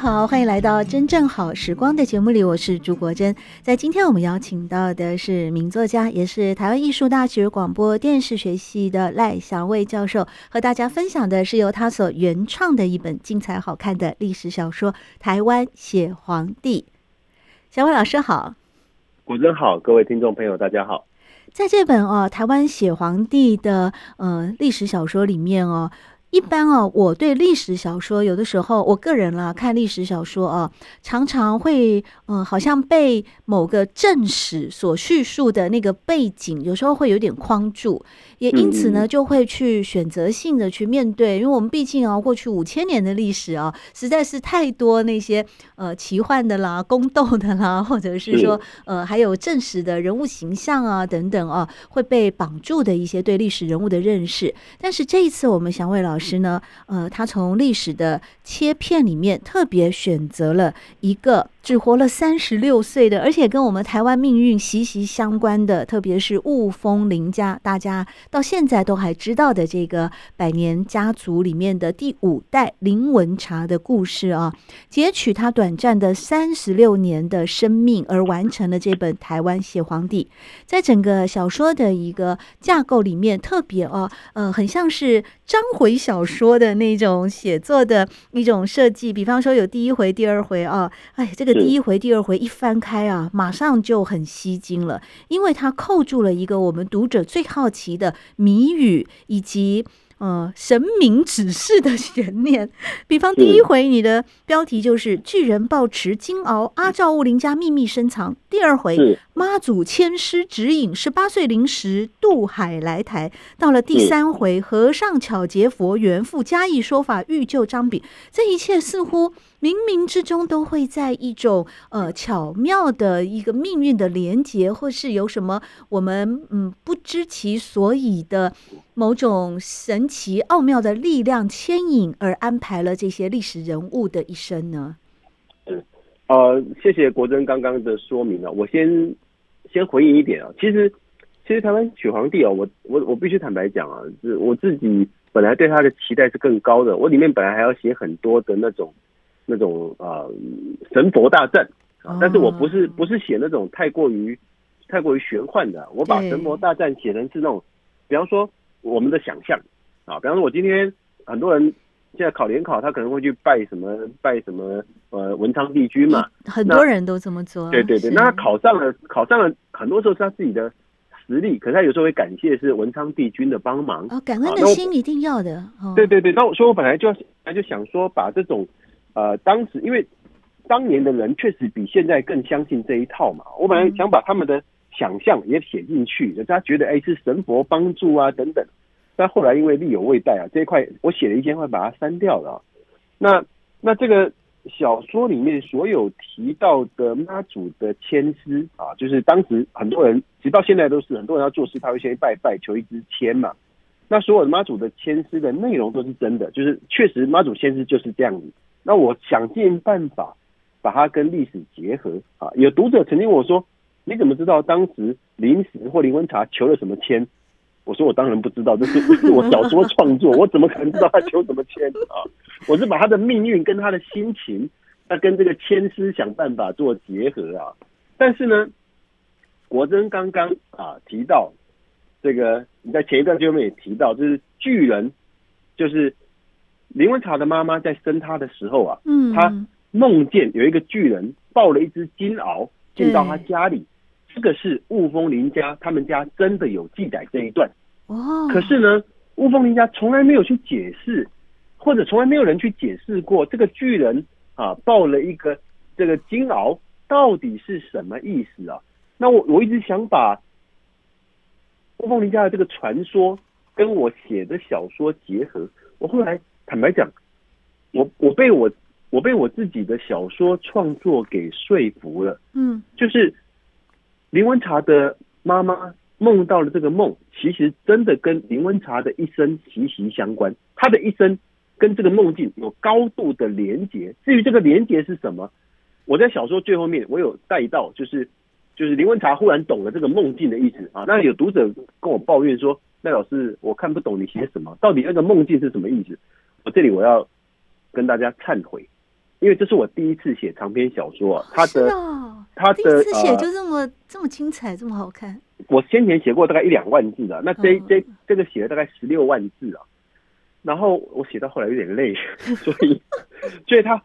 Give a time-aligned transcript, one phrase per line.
[0.00, 3.36] 好，欢迎来到真正好时光的节目里，我是朱国珍。
[3.60, 16.86] 在今天我们邀请到的是名作家，也是台湾艺术大学广播电视学系的赖祥卫教授，和大家分享的是由他所原创的一本精彩好看的历史小说《台湾写皇帝》。
[17.70, 18.54] 小伟老师好，
[19.24, 21.04] 国珍好，各位听众朋友大家好。
[21.52, 25.90] 在这本哦《台湾写皇帝》的呃历史小说里面哦。
[26.30, 30.70] 一般哦，我对历史小说有的时候，我个人啦看历史小说啊，
[31.02, 38.00] 常常会嗯、呃，好像被某个正史所叙述的那个背景，有时候会有点框住，
[38.38, 45.44] 也因此呢，就会去选择性的去面对，因为我们毕竟啊，过去五千年的历史啊，实在是太多那些
[45.74, 54.54] 呃奇幻的啦、宫斗的啦，或者是说呃还有正史的人物形象啊等等啊，会被绑住的一些对历史人物的认识。
[54.80, 56.40] 但是这一次，我们祥蔚老师。
[56.40, 74.54] 呢，呃，他从历史的切片里面特别选择了一个只活了三十六岁的，而且跟我们台湾命运息息相关的，特别是雾峰林家，大家到现在都还知道的这个百年家族里面的第五代林文茶的故事啊，
[74.88, 80.24] 截取他短暂的三十六年的生命而完成了这本《台湾血皇帝》。
[80.64, 91.49] 在整个小说的一个架构里面，特别啊，呃，很像是章回小说的那种写作的一种设计，比方说有第一回、第二回啊，哎，这个。
[91.54, 99.84] 第一回、第二回一翻开啊，马上就很吸睛了，因为它扣住了一个我们读者最好奇的谜语，以及
[100.18, 102.70] 呃神明指示的悬念。
[103.06, 108.36] 比方第一回，你的标题就是“巨人抱持金鳌，阿赵物林家秘密深藏”。
[108.50, 113.32] 第二回，妈祖千师指引十八岁灵时渡海来台。
[113.58, 118.02] 到了第三回，和尚巧结佛缘，附加一说法欲救张炳。
[118.30, 119.32] 这一切似乎。
[119.60, 128.54] 冥冥之中都会在一种呃巧妙的一个命运的连结，或是有什么我们嗯不知其所以的
[128.94, 134.96] 某种神奇奥妙的力量牵引，而安排了这些历史人物的一生呢？
[135.66, 135.84] 嗯，
[136.28, 139.14] 呃，谢谢国珍刚刚的说明啊，我先
[139.72, 140.90] 先回应一点啊，其实
[141.46, 148.92] 其实台湾取皇帝啊，我我我必须坦白讲啊，是我自己本来对他的期待是更高的，我里面本来还要写很多的那种。
[149.46, 150.34] 那种啊、呃，
[150.92, 151.68] 神佛大战
[152.04, 154.38] 啊，但是我不是不是写那种太过于
[154.86, 157.60] 太过于玄幻的，我把神佛大战写成是那种，
[158.06, 158.48] 比方说
[158.82, 159.58] 我们的想象
[160.04, 160.92] 啊，比方说我今天
[161.26, 161.72] 很多人
[162.16, 170.72] 现在考联考，他可能会去拜什么拜什么呃文昌帝君嘛，很多人都这么做，对对对，那他考上了考上了，很多时候是他自己的
[171.26, 174.06] 实力，可是他有时候会感谢是文昌帝君的帮忙。
[174.10, 177.12] 哦，感恩的心一定要的，哦、对对对，那我说我本来就
[177.42, 178.66] 本来就想说把这种。
[179.12, 180.06] 呃，当时因为
[180.68, 184.62] 当年的人确实比现在更相信这一套嘛，我本来想把他们的
[184.96, 188.64] 想象也写进去，大家觉得哎是神佛帮助啊等等，
[189.20, 192.62] 但后来因为力有未逮啊，这一块我写了一些会把它删掉了。
[193.18, 193.44] 那
[193.82, 194.32] 那这个
[194.78, 203.52] 小说里面所有提到的妈祖的签诗啊，就是当时很多人直到现在都是很多人要做事，他会先拜拜求一支签嘛。
[204.08, 208.50] 那所有的妈祖的签诗的内容都是真的，就是确实妈祖签诗就是这样子。
[208.84, 210.34] 那我想尽办法
[210.80, 212.48] 把它跟历史结合啊！
[212.54, 213.66] 有读者曾经问我说
[214.04, 217.28] ：“你怎么知道当时临时或林文茶求了什么签？”
[217.84, 222.22] 我说：“我当然不知道，这是我小说创作，我怎么可能知道他求什么签啊？
[222.68, 224.68] 我是把他的命运跟他的心情，
[225.08, 227.72] 那跟这个签诗想办法做结合啊！
[228.16, 228.68] 但是呢，
[229.68, 231.52] 国珍刚刚啊提到
[232.22, 235.12] 这个，你在前一段节目也提到，就是巨人，
[235.76, 236.14] 就是。
[236.92, 239.48] 林文茶的妈妈在生他的时候啊，嗯，他
[239.92, 243.86] 梦见有一个巨人抱了一只金鳌进到他家里，
[244.34, 247.70] 这个是雾峰林家他们家真的有记载这一段
[248.06, 248.48] 哦。
[248.52, 249.02] 可是呢，
[249.36, 251.28] 雾峰林家从来没有去解释，
[251.76, 255.58] 或者从来没有人去解释过这个巨人啊抱了一个
[255.96, 256.78] 这个金鳌
[257.08, 258.78] 到底是什么意思啊？
[259.18, 260.40] 那我我一直想把
[261.98, 263.38] 雾峰林家的这个传说。
[263.72, 265.66] 跟我写的小说结合。
[265.98, 267.10] 我后来坦白讲，
[267.92, 268.70] 我我被我
[269.08, 272.38] 我被我自己的小说创作给说服了。
[272.52, 273.32] 嗯，就是
[274.30, 280.54] 林文茶的妈妈梦到了这个梦，其实真的跟林文茶的一生息息相关。
[280.76, 281.38] 他的一生
[281.78, 284.14] 跟这个梦境有高度的连结。
[284.24, 285.50] 至于这个连结是什么，
[286.04, 288.28] 我在小说最后面我有带到，就是
[288.76, 291.04] 就是林文茶忽然懂了这个梦境的意思啊。
[291.06, 291.68] 那有读者
[292.00, 296.18] 跟我抱怨说，赖老师，我看不懂你写什么，到底那个梦境是什么意思？
[296.64, 297.26] 我这里我要
[297.92, 298.86] 跟大家忏悔，
[299.40, 301.90] 因为这是我第一次写长篇小说，他的，
[302.54, 305.40] 他的，第一次写就这么这么精彩，这么好看。
[305.68, 309.82] 我先前写过大概一两万字啊，那这这这个写了大概十六万字啊，
[310.62, 312.14] 然后我写到后来有点累，
[312.56, 313.02] 所以
[313.66, 314.02] 所以他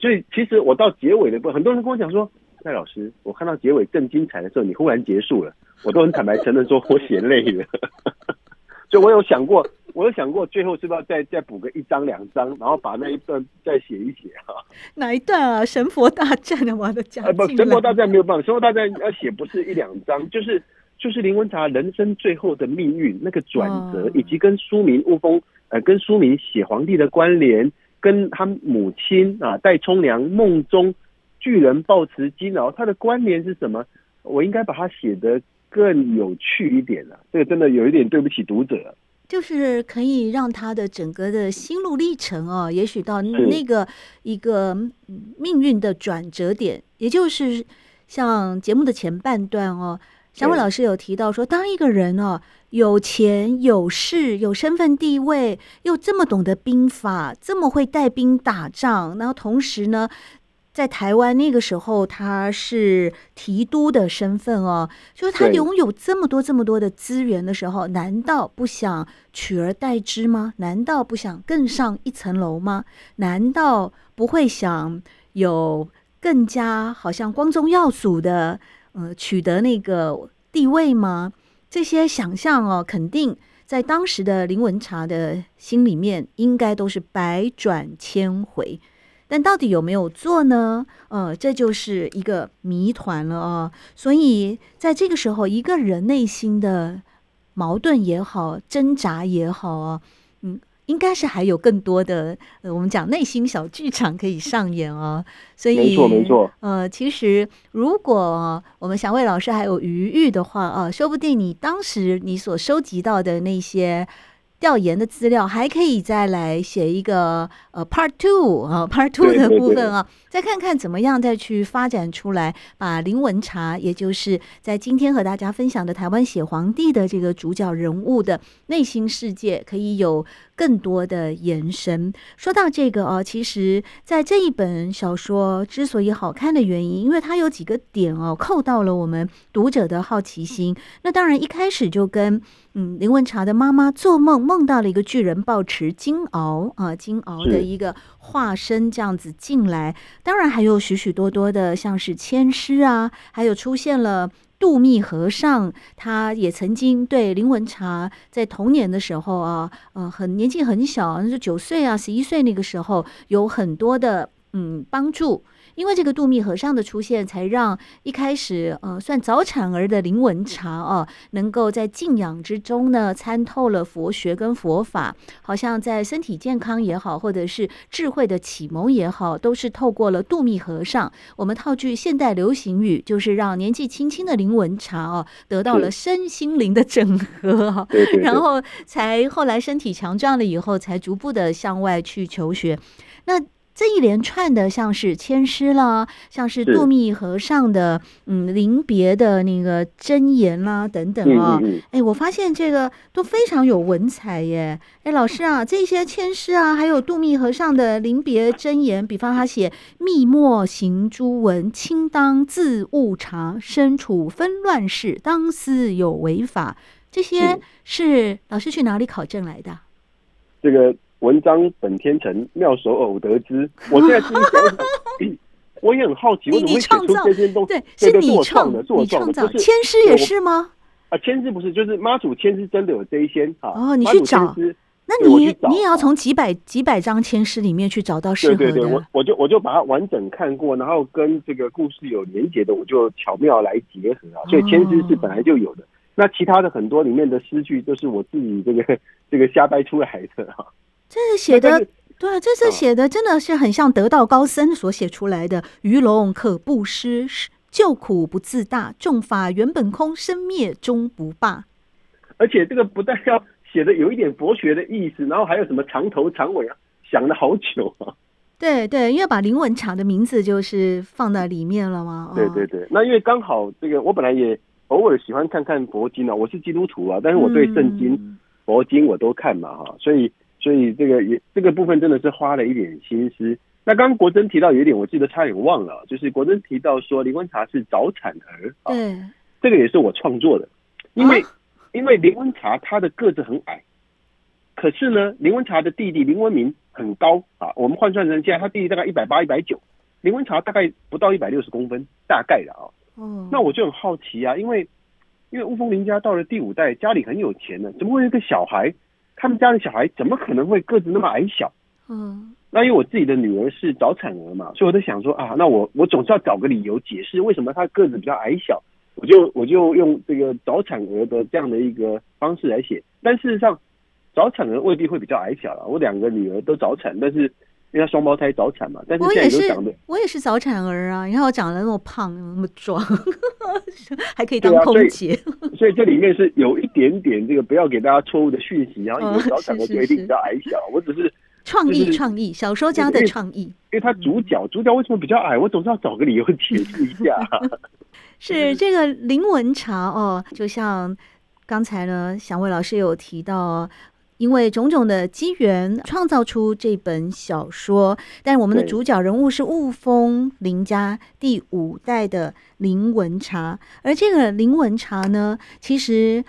[0.00, 2.30] 所以其实我到结尾的部分，很多人跟我讲说，
[2.62, 5.52] 赖老师，我看到结尾更精彩的时候，你忽然结束了，
[5.84, 7.64] 我都很坦白承认说我写累了。
[8.88, 9.66] 所以我有想过，
[9.96, 14.52] 我有想过，最后是不是要再再补个一章两章，然后把那一段再写一写哈？
[14.94, 15.64] 哪一段啊？
[15.64, 17.24] 神佛大战啊，我的讲。
[17.34, 20.62] 不，神佛大战没有办法，神佛大战要写不是一两章，就是
[20.98, 30.94] 就是林文茶人生最后的命运那个转折，以及跟书名雾峰呃，跟书名写皇帝的关联，跟他母亲啊戴冲凉梦中
[31.40, 33.82] 巨人抱持金鳌，他的关联是什么？
[34.24, 35.40] 我应该把它写得。
[35.68, 38.94] 更有趣一点了，这个真的有一点对不起读者，
[39.28, 43.86] 就是可以让他的整个的心路历程哦，也许到那个
[44.22, 44.74] 一个
[45.38, 47.64] 命运的转折点，也就是
[48.06, 49.98] 像节目的前半段哦，
[50.32, 52.40] 小伟老师有提到说，当一个人哦
[52.70, 60.08] 有钱有势有身份地位，又这么懂得兵法，这么会带兵打仗，然后同时呢。
[60.76, 70.52] 在台湾那个时候，他是提督的身份哦，就是他拥有这么多这么多的资源的时候，难道不想取而代之吗？
[70.58, 72.84] 难道不想更上一层楼吗？
[73.14, 75.00] 难道不会想
[75.32, 75.88] 有
[76.20, 78.60] 更加好像光宗耀祖的
[78.92, 81.32] 呃取得那个地位吗？
[81.70, 83.34] 这些想象哦，肯定
[83.64, 88.78] 在当时的林文茶的心里面，应该都是百转千回。
[89.28, 90.86] 但到底有没有做呢？
[91.08, 93.72] 呃，这就是一个谜团了哦！
[93.94, 97.02] 所以在这个时候，一个人内心的
[97.54, 100.00] 矛盾也好，挣扎也好啊，
[100.42, 105.24] 嗯，应该是还有更多的，呃，我们讲内心小剧场可以上演哦。
[105.56, 106.50] 所以，没错，没错。
[106.60, 114.06] 呃，其实如果我们祥伟老师还有余裕的话啊，说不定你当时你所收集到的那些。
[114.58, 130.24] 调研的资料还可以再来写一个呃 Part Two 啊 Part Two 的部分啊，再看看怎么样再去发展出来，把林文茶，也就是在今天和大家分享的台湾写皇帝的这个主角人物的内心世界，可以有
[130.56, 132.12] 更多的延伸。
[132.38, 140.74] 说到这个哦，其实在这一本小说之所以好看的原因，因为它有几个点哦，扣到了我们读者的好奇心。
[141.02, 142.40] 那当然一开始就跟
[142.72, 144.46] 嗯林文茶的妈妈做梦。
[144.46, 165.44] 梦到了一个巨人抱持金鳌啊，金鳌的一个化身这样子进来，当然还有许许多多的像是千师啊，还有出现了度密和尚，他也曾经对林文茶在童年的时候啊，呃，很年纪很小，那是九岁啊，十一岁那个时候有很多的嗯帮助。
[165.76, 181.12] 因为这个度密和尚的出现，才让一开始呃算早产儿的林文茶啊，能够在静养之中呢参透了佛学跟佛法，好像在身体健康也好，或者是智慧的启蒙也好，都是透过了度密和尚。
[181.36, 187.86] 我们套句现代流行语，就是让年纪轻轻的林文茶啊得到了身心灵的整合啊，
[188.22, 192.78] 然后才后来身体强壮了以后，才逐步的向外去求学。
[193.26, 193.38] 那。
[193.76, 204.80] 这一连串的，像是签诗啦，像是杜密和尚的嗯临别的那个箴言啦等等啊，哎，我发现这个都非常有文采耶。
[205.02, 213.58] 哎，老师啊，这些签诗啊，还有杜密和尚的临别箴言，比方他写“密墨行诸文，清当自悟察。
[213.60, 216.78] 身处纷乱世，当思有为法”，
[217.12, 219.80] 这些是老师去哪里考证来的？
[220.62, 220.96] 这个。
[221.20, 223.68] 文章本天成，妙手偶得之。
[223.90, 225.36] 我现在心里想想，
[225.82, 227.68] 我也很好奇，为什么会写出这些东西？
[227.68, 229.48] 对，是你创的，是我创的。
[229.54, 230.70] 千诗也是吗？
[231.08, 233.70] 啊，千诗不是，就是妈祖千诗真的有这一些啊。
[233.70, 234.54] 哦，你去找，
[235.08, 238.58] 那你你也要从几百几百张签诗里面去找到适合的。
[238.58, 244.42] 对对对，我我就我就把它完整看过，然后跟这个故事有连结的，我就巧妙来结合啊。
[244.50, 245.84] 所以签诗是本来就有的。
[246.16, 248.98] 那其他的很多里面的诗句都是我自己这个
[249.30, 250.66] 这个瞎掰出来的哈。
[251.08, 251.86] 这是写的，
[252.18, 255.62] 对啊，这是写的真的是很像得道高僧所写出来的。
[255.82, 257.26] 鱼龙可不施，
[257.70, 261.64] 救苦不自大，众法原本空，生灭终不罢。
[262.38, 268.12] 而且这个不但要写的有一点佛学的意思，然后还有什么长头长尾啊，想了好久啊。
[268.58, 272.32] 对对，因为把林文茶的名字就是放在里面了嘛。
[272.34, 274.58] 对对对，那因为刚好这个我本来也
[274.88, 283.58] 偶尔喜欢看看佛经啊，我是基督徒啊，但是我对圣经、嗯、佛经我都看嘛哈，所以所以这个也这个部分真的是花了一点心思。
[283.84, 289.16] 那刚刚国珍提到有一点，我记得差点忘了，就是国珍提到说林文茶是早产儿啊，对，
[289.62, 290.68] 这个也是我创作的，
[291.14, 291.48] 因为、啊、
[291.92, 293.82] 因为林文茶他的个子很矮。
[294.74, 299.80] 可是呢，林文茶的弟弟林文明很高啊，我们换算成现在，他弟弟大概一百八、一百九，
[300.20, 302.90] 林文茶大概不到一百六十公分，大概的啊。
[303.16, 304.88] 嗯，那我就很好奇啊，因为
[305.50, 308.92] 因为雾峰林家到了第五代，家里很有钱的，怎么会有一个小孩？
[309.36, 311.72] 他们家的小孩怎么可能会个子那么矮小？
[312.08, 318.82] 嗯，那因为我自己的女儿是早产儿嘛，所以我在想说啊，那我我总是要找个理由解释为什么她个子比较矮小，
[319.14, 323.78] 我就我就用这个早产儿的这样的一个方式来写，但事实上。
[324.36, 325.86] 早产儿未必会比较矮小了。
[325.86, 327.44] 我两个女儿都早产，但是
[327.92, 329.74] 因为她双胞胎早产嘛，但是我也是
[330.04, 331.24] 我也是早产儿啊！
[331.24, 333.02] 你看我长得那么胖，那么壮，
[334.36, 335.34] 还可以当空姐。
[335.76, 340.78] 所以这里面是有一点点这个，不要给大家错误的讯息，然后因为小产儿就一定比较矮小。
[340.92, 341.32] 我只是
[341.64, 343.62] 创意，创意小说家的创意。
[343.62, 345.56] 因为他主角，主角为什么比较矮？
[345.56, 347.36] 我总是要找个理由解释一下。
[348.38, 351.16] 是这个林文茶哦，就像
[351.64, 353.88] 刚才呢，祥伟老师有提到。
[354.38, 358.16] 因为种种的机缘，创造出这本小说。
[358.42, 366.44] 但我们的主角人物是雾峰林家第五代的林文茶，而这个林文茶呢，其实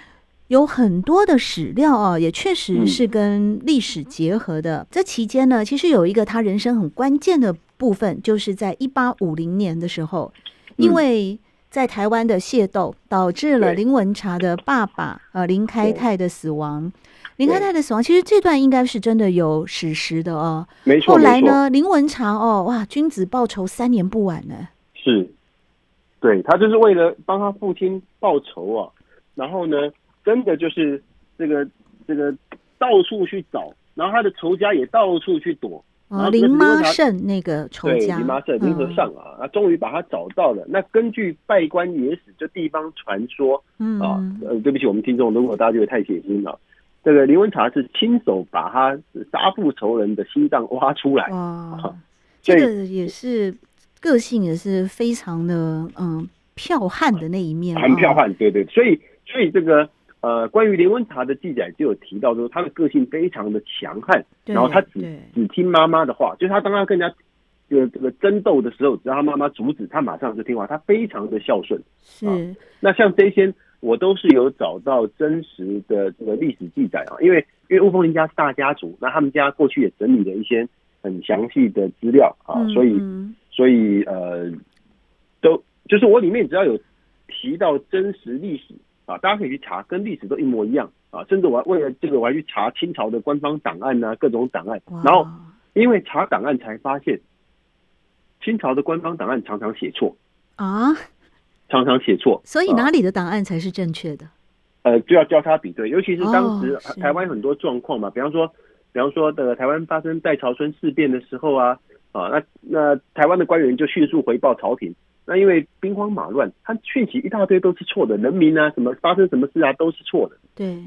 [0.47, 4.79] 有很多的史料啊，也确实是跟历史结合的。
[4.79, 10.33] 嗯、这期间呢，其实有一个他人生很关键的部分，就是在一八五零年的时候，
[10.77, 11.39] 因为
[11.69, 16.91] 在台湾的械斗，导致了林文茶的爸爸 呃林开泰的死亡。
[17.35, 20.67] 林开泰的死亡，其实这段应该是真的有史实的哦。
[20.83, 21.13] 没错。
[21.13, 24.69] 后来呢，林文茶哦，哇，君子报仇三年不晚呢。
[24.95, 25.29] 是，
[26.19, 28.89] 对，他就是为了帮他父亲报仇啊。
[29.35, 29.77] 然后呢，
[30.25, 31.03] 真的就是
[31.37, 31.67] 这个
[32.07, 32.31] 这个
[32.79, 35.83] 到处去找，然后他的仇家也到处去躲。
[36.09, 40.65] 啊，林妈胜那个仇家，对，林妈胜林和尚啊，他终于把他找到了。
[40.69, 46.57] 那根据拜官野史，这地方传说，嗯啊，呃，对不起，我们听众，如果大家觉得太血腥了。
[47.03, 48.97] 这个林文茶是亲手把他
[49.31, 51.95] 杀父仇人的心脏挖出来，哇，
[52.41, 53.53] 这个也是
[54.01, 59.87] 个性也是非常的嗯剽悍的那一面，很剽悍，对对，所以所以这个
[60.27, 67.15] 呃关于林文茶的记载就有提到说他的个性非常的强悍，然后他只只听妈妈的话，就是他当他更加就
[67.69, 71.81] 这个这个争斗的时候，只要他妈妈阻止，他马上就听话，他非常的孝顺。
[72.01, 73.53] 是，那像这些。
[73.79, 80.67] 我都是有找到真实的这个历史记载啊，因为因为雾峰林家是大家族，那他们家过去也整理了一些
[81.03, 82.99] 很详细的资料啊，所以
[83.51, 84.51] 所以呃，
[85.41, 86.75] 都就是我里面只要有
[87.27, 88.73] 提到真实历史
[89.07, 95.25] 啊，大家可以去查，跟历史都一模一样啊，甚至我还为了这个我还去查清朝的官方档案啊，各种档案，然后
[95.73, 97.19] 因为查档案才发现，
[98.43, 100.15] 清朝的官方档案常常写错
[100.57, 100.93] 啊。
[101.69, 104.25] 常常写错，所以哪里的档案才是正确的？
[104.83, 108.47] 呃，就要交叉比对，尤其是当时台湾很多状况嘛，比方说，
[108.93, 111.77] 比方说的台湾发生戴潮春事变的时候啊，
[112.13, 114.95] 啊，那那台湾的官员就迅速回报朝廷，
[115.27, 120.37] 那因为兵荒马乱，他讯息一大堆都是错的，人民啊，什么发生什么事啊，都是错的。
[120.55, 120.77] 对。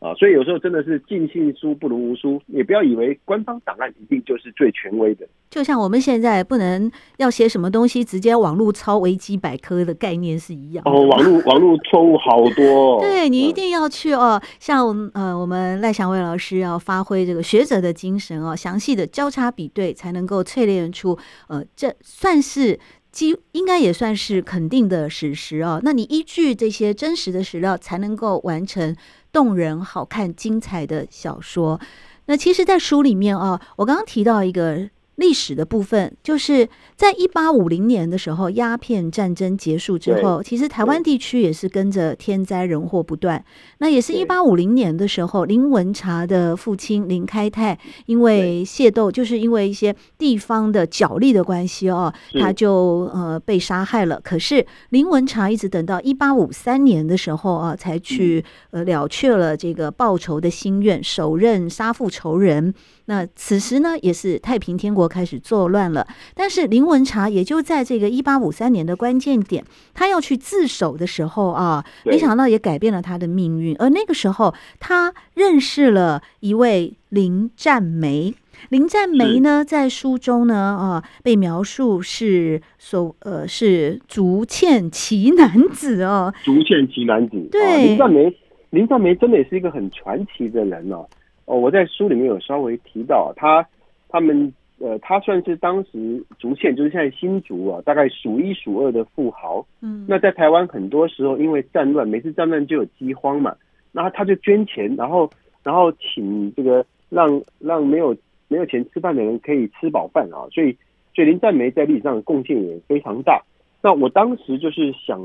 [0.00, 5.26] 啊，所以有时候真的是尽信书不如无书，也不要以为官方档案一定就是最权威的。
[5.50, 10.90] 就像我们现在不能要写什么东西，直接网络抄维基百科的概念是一样的。
[10.92, 13.00] 哦，网络网络错误好多。
[13.02, 22.78] 对，你一定要去哦，像呃我们赖祥伟老师要发挥这个学者的精神哦，详细的交叉比对，才能够淬炼出呃这算是
[23.18, 25.80] 几应该也算是肯定的史实哦。
[25.82, 28.94] 那你依据这些真实的史料，才能够完成。
[29.30, 31.78] 动人、好看、精彩的小说。
[32.26, 43.44] 那其实，在书里面啊，我刚刚提到一个历史的部分，就是在一八五零年的时候，鸦片战争结束之后，其实台湾地区也是跟着天灾人祸不断。
[43.78, 54.20] 那也是一八五零年的时候，林文茶的父亲林开泰因为械斗，就是因为一些地方的角力的关系哦，他就呃被杀害了。
[54.22, 62.72] 可是林文茶一直等到一八五三年的时候啊，才去呃了却了这个报仇的心愿，手刃杀父仇人。
[63.08, 66.06] 那此时呢，也是太平天国开始作乱了。
[66.34, 73.74] 但是林文茶也就在这个一八五三年的关键点，他要去自首的时候啊，没想到也改变了他的命运。
[73.78, 78.34] 而那个时候，他认识了一位林占梅。
[78.68, 87.48] 林占梅呢，在书中呢啊，被描述是所呃是竹堑奇男子哦，竹堑奇男子。
[87.50, 88.36] 对，啊、林占梅，
[88.70, 91.06] 林占梅真的也是一个很传奇的人哦。
[91.48, 93.66] 哦，我在书里面有稍微提到他，
[94.10, 99.66] 他们呃，他算是当时竹县，就是现在新竹啊，大概数一数二的富豪。
[99.80, 103.56] 嗯，那在台湾很多时候因为战乱，每次战乱就有饥荒嘛，
[103.92, 105.30] 那他就捐钱，然后
[105.62, 108.14] 然后请这个让让没有
[108.48, 110.76] 没有钱吃饭的人可以吃饱饭啊，所以
[111.14, 113.42] 所以林占梅在历史上的贡献也非常大。
[113.80, 115.18] 那我当时就是想，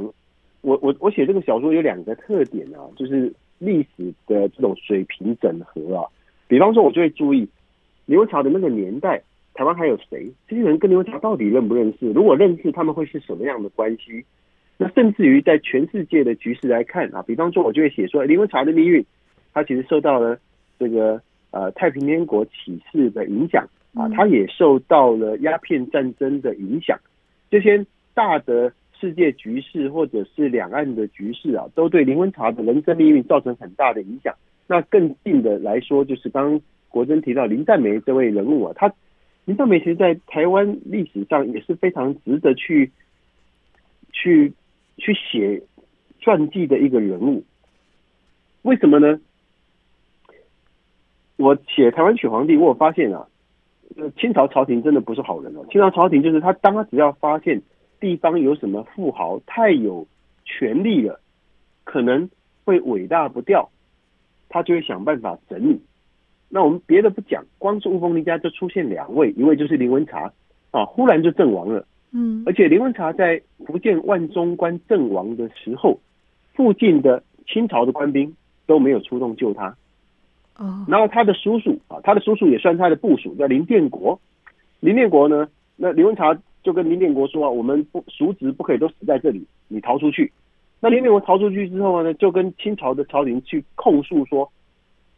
[0.61, 3.33] 我我我写这个小说有两个特点啊，就是。
[3.63, 6.05] 历史的这种水平整合啊，
[6.47, 7.47] 比方说，我就会注意
[8.05, 9.21] 林文茶的那个年代，
[9.53, 10.29] 台湾还有谁？
[10.47, 12.11] 这些人跟林文茶到底认不认识？
[12.11, 14.25] 如果认识，他们会是什么样的关系？
[14.77, 19.05] 那甚至于在全世界的局势来看啊，比方说，我就会写说，林文茶的命运，
[19.53, 20.37] 他其实受到了
[20.77, 26.99] 这个呃太平天国起事的影响啊，他也受到了鸦片战争的影响，
[27.49, 28.71] 这些大的。
[29.03, 34.33] 世界局势或者是两岸的局势啊，都对林文茶的人生命运造成很大的影响。
[34.65, 38.93] 那更近的来说，就是刚国珍提到林战梅这位人物啊，他
[39.43, 42.93] 林战梅其实，在台湾历史上也是非常值得去
[44.13, 44.53] 去
[44.95, 45.61] 去写
[46.21, 47.43] 传记的一个人物。
[48.61, 49.19] 为什么呢？
[51.35, 53.27] 我写台湾血皇帝，我发现啊，
[54.17, 55.65] 清朝朝廷真的不是好人哦。
[55.69, 57.61] 清朝朝廷就是他，当他只要发现。
[58.03, 60.05] 地方有什么富豪太有
[60.43, 61.21] 权力了，
[61.85, 62.29] 可能
[62.65, 63.69] 会伟大不掉，
[64.49, 65.79] 他就会想办法整你。
[66.49, 70.33] 那我们别的不讲，光是雾峰林家就出现两位，一位就是林文茶
[70.71, 71.87] 啊，忽然就阵亡了。
[72.11, 75.97] 嗯，而且林文茶在福建万中关阵亡的时候，
[76.53, 78.35] 附近的清朝的官兵
[78.65, 79.77] 都没有出动救他。
[80.57, 84.19] 哦，然后他的叔叔啊，他的叔叔也算他的部属，叫林殿国。
[84.81, 86.37] 林殿国呢，那林文茶。
[86.63, 90.31] 就跟林殿国说啊，我们不叔侄不可以都死在这里，你逃出去。
[90.79, 94.51] 那林殿国逃出去之后呢，就跟清朝的朝廷去控诉说，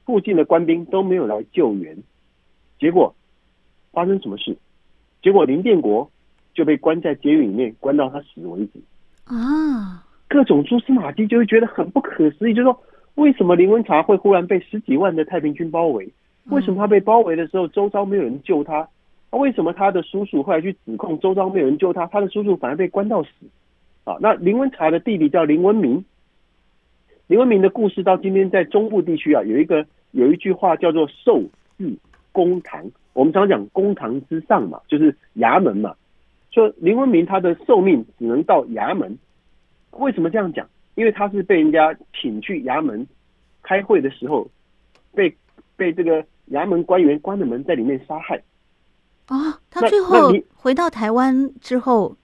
[0.06, 1.96] 附近的官兵都没有来救援。
[2.80, 3.16] 结果
[3.92, 4.58] 发生什么事？
[5.22, 6.10] 结果林殿国
[6.54, 8.80] 就被关在监狱里面，关到他死为止。
[9.26, 12.80] 啊，各种蛛丝马迹就会觉得很不可思议，就是说
[13.16, 16.12] 为什么林文茶会忽然被十几万的太平军包围？
[16.50, 18.88] 为什么他被包围的时候，周遭没有人救他？
[19.32, 23.30] 那为什么他的叔叔后来去指控周遭没有人救他，他的叔叔反而被关到死？
[24.04, 26.06] 啊，那林文茶的弟弟叫林文明，
[27.28, 31.42] 林文明的故事到今天在中部地区啊，有一个有一句话叫做“寿
[31.78, 31.98] 至
[32.32, 35.96] 公堂”，我们常讲公堂之上嘛，就是衙门嘛。
[36.52, 39.18] 说林文明他的寿命只能到衙门，
[39.92, 40.70] 为什么这样讲？
[40.94, 43.06] 因为他是被人家请去衙门
[43.64, 44.48] 开会的时候，
[45.14, 45.36] 被
[45.76, 48.42] 被这个衙门官员关了门在里面杀害。
[49.28, 52.16] 啊、哦，他最后回到台湾之后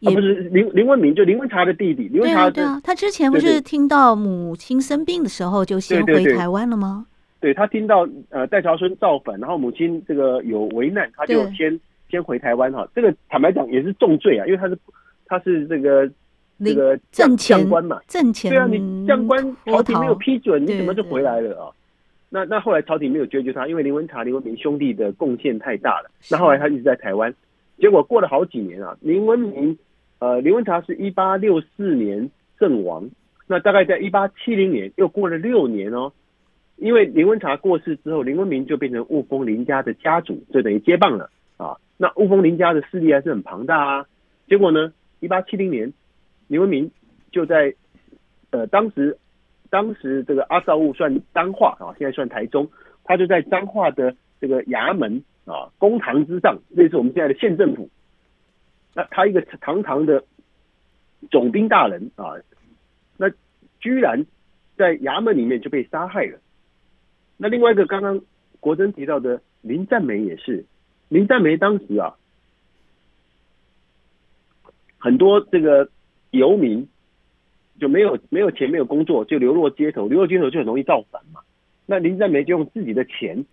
[0.00, 2.08] 也，也、啊、不是林林文明，就林文茶的弟弟。
[2.08, 7.06] 林文茶对啊，对啊，他之前不是听到母亲生病的时候就先回台湾了吗？
[7.40, 11.78] 对，他听到呃戴朝春造反，然后母亲这个有危难，他就先
[12.10, 12.88] 先回台湾哈。
[12.94, 14.78] 这个坦白讲也是重罪啊，因为他是
[15.26, 16.10] 他是这个
[16.64, 21.68] 这个将将官嘛，政前对啊，你将官朝廷没有批准，你怎么就回来了啊？
[22.36, 26.10] 那那后来朝廷没有追究他，因为林文茶、林文明兄弟的贡献太大了。
[26.30, 27.34] 那后来他一直在台湾，
[27.78, 29.78] 结果过了好几年啊，林文明
[30.18, 33.08] 呃，林文茶是一八六四年阵亡，
[33.46, 36.12] 那大概在一八七零年又过了六年哦，
[36.76, 41.78] 因为林文茶过世之后，林文明就变成雾峰林家的家主，就等于接棒了啊。
[41.96, 44.06] 那雾峰林家的势力还是很庞大啊。
[44.46, 45.90] 结果呢，一八七零年，
[46.48, 46.90] 林文明
[47.32, 47.74] 就在
[48.50, 49.16] 呃当时。
[49.76, 52.66] 当时这个阿绍雾算彰化啊，现在算台中，
[53.04, 57.90] 他就在彰化的这个衙门啊公堂之上，类似我们现在的县政府。
[58.94, 60.24] 那他一个堂堂的
[61.30, 62.36] 总兵大人啊，
[63.18, 63.28] 那
[63.78, 64.24] 居然
[64.78, 66.38] 在衙门里面就被杀害了。
[67.36, 68.22] 那另外一个刚刚
[68.60, 70.64] 国珍提到的林占梅也是，
[71.10, 72.16] 林占梅当时啊，
[74.96, 75.90] 很多这个
[76.30, 76.88] 游民
[77.78, 81.40] 就没有没有钱没有工作，就流落街头，流落街头就很容易造反嘛。
[81.86, 83.44] 那林占梅就用自己的钱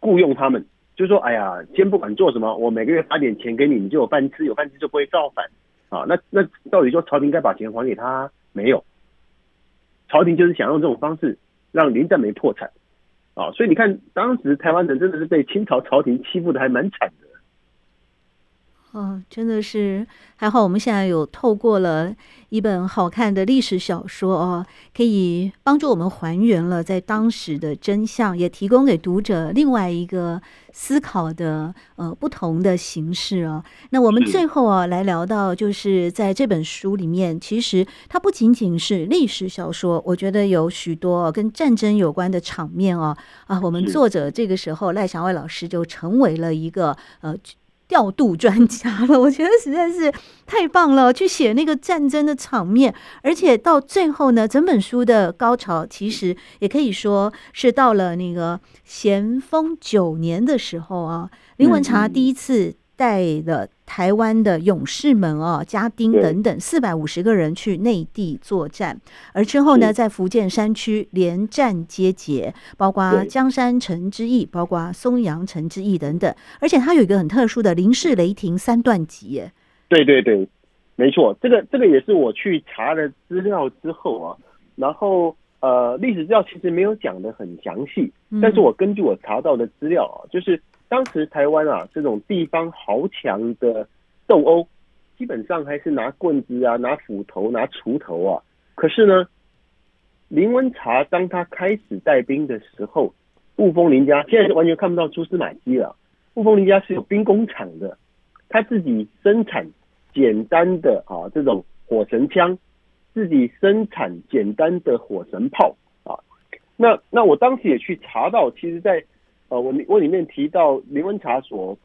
[0.00, 5.44] 雇佣他们，就说：“哎呀，先不管做什么，我每个月发点钱给你，你就有饭吃，有饭吃就不会造反
[5.88, 8.84] 啊。”那那到底说朝廷该把钱还给他没有？
[10.08, 11.38] 朝廷就是想用这种方式
[11.70, 12.70] 让林占梅破产
[13.34, 13.52] 啊。
[13.52, 17.29] 所以你看，当时台湾人真的是被清朝朝廷欺负的还蛮惨的。
[18.92, 22.12] 哦，真的是还好，我们现在有透过了
[22.48, 33.62] 一本好看的历史小说哦，可以帮助我们还原了在当时的真相，也提供给读者另外一个思考的呃不同的形式哦。
[33.90, 47.36] 那我们最后啊来聊到，就是在这本书里面，其实它不仅仅是历史小说，我觉得有许多跟战争有关的场面哦啊，我们作者这个时候赖祥伟老师就成为了一个呃。
[47.90, 50.12] 调度专家了， 我觉得实在是
[50.46, 63.66] 太棒了，去写那个战争的场面，而且到最后呢，整本书的高潮其实也可以说是到了那个咸丰九年的时候啊，林文茶第一次带了。
[63.92, 69.00] 台湾的勇士们哦，家丁等等四百五十个人去内地作战，
[69.32, 76.32] 而之后呢，在福建山区连战皆捷，包括江山城之役，包括松阳城之役等等。
[76.60, 79.42] 而且它有一个很特殊的林氏雷霆三段戟，
[79.88, 80.48] 对对对，
[80.94, 84.36] 没错，这个这个也是我去查了资料之后啊，
[84.76, 90.62] 然后呃，历史资料其实没有讲的很详细，但是我根据我查到的资料啊，就是。
[90.90, 93.86] 当时台湾啊，这种地方豪强的
[94.26, 94.66] 斗殴，
[95.16, 98.42] 基本上还是拿棍子啊、拿斧头、拿锄头啊。
[98.74, 99.28] 可是呢，
[100.26, 103.14] 林文茶当他开始带兵的时候，
[103.56, 105.94] 雾峰林家现在是完全看不到蛛丝马迹了。
[106.34, 107.96] 雾峰林家是有兵工厂的，
[108.48, 109.70] 他自己生产
[110.12, 112.58] 简单的啊这种火绳枪，
[113.14, 116.18] 自己生产简单的火绳炮啊。
[116.76, 119.04] 那那我当时也去查到，其实，在
[119.50, 121.76] 呃，我我里面提到林文茶所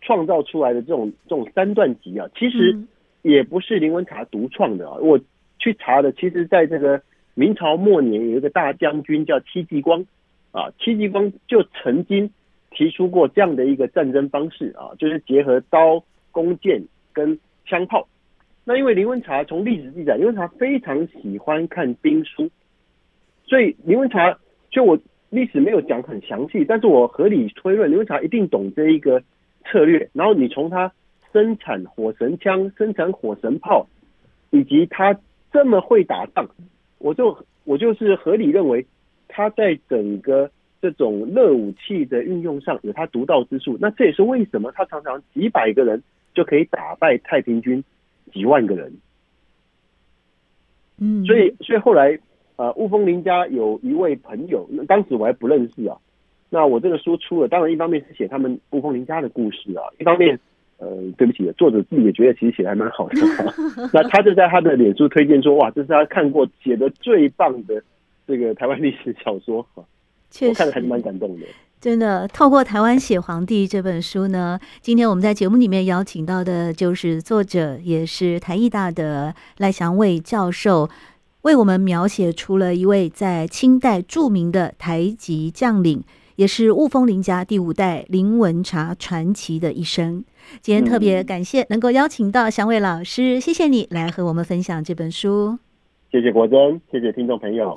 [0.00, 2.78] 创造出来的这种这种三段集啊，其实
[3.20, 4.96] 也不是林文茶独创的啊。
[4.96, 5.20] 我
[5.58, 7.02] 去查的，其实在这个
[7.34, 10.06] 明朝末年有一个大将军叫戚继光
[10.50, 12.30] 啊，戚继光就曾经
[12.70, 18.08] 提出过这样的一个战争方式啊，就是结合刀、弓箭跟枪炮。
[18.64, 22.48] 那因为林文茶从历史记载，林文茶非常喜欢看兵书，
[23.44, 24.38] 所以林文茶
[24.70, 24.98] 就我。
[25.30, 29.22] 历史没有讲很详细，但是我合理推论，刘文强一定懂这一个
[29.64, 30.08] 策略。
[30.14, 30.90] 然后你从他
[31.32, 33.86] 生产火神枪、生产火神炮，
[34.50, 35.20] 以及他
[35.52, 36.48] 这么会打仗，
[36.96, 38.86] 我就我就是合理认为
[39.28, 43.76] 他在整个这种热武器的运用上有他独到之处。
[43.80, 46.02] 那这也是为什么他常常几百个人
[46.34, 47.84] 就可以打败太平军
[48.32, 48.94] 几万个人。
[50.98, 52.18] 嗯，所以所以后来。
[52.58, 55.96] 呃，雾峰林家有一位朋友，那当时我还不认识啊。
[56.50, 60.36] 那我这个书出了，当然一方面是写他们雾峰林家的故事啊，一方面，
[60.78, 63.14] 呃，对不起，作者自己也觉得其实写的还蛮好的。
[63.94, 67.80] 那他就在他的脸书推荐说，哇，这是他看过写的最棒的
[68.26, 69.84] 这个台湾历史小说啊。
[70.30, 71.46] 确实，我看了还是蛮感动的。
[71.80, 80.88] 真的，透过《台湾写皇帝》这本书呢，今天我们在节目里面邀请到的就是作者，也是台艺大的赖祥伟教授。
[81.42, 86.02] 为我们描写出了一位在清代著名的台籍将领，
[86.36, 90.24] 也是雾峰林家第五代林文茶传奇的一生。
[90.60, 95.58] 今天特别感谢能够邀请到祥伟老师，谢谢你来和我们分享这本书。
[96.10, 97.76] 谢谢国珍，谢谢听众朋友。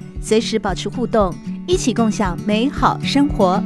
[0.21, 1.33] 随时保持互动，
[1.67, 3.61] 一起共享美好生活。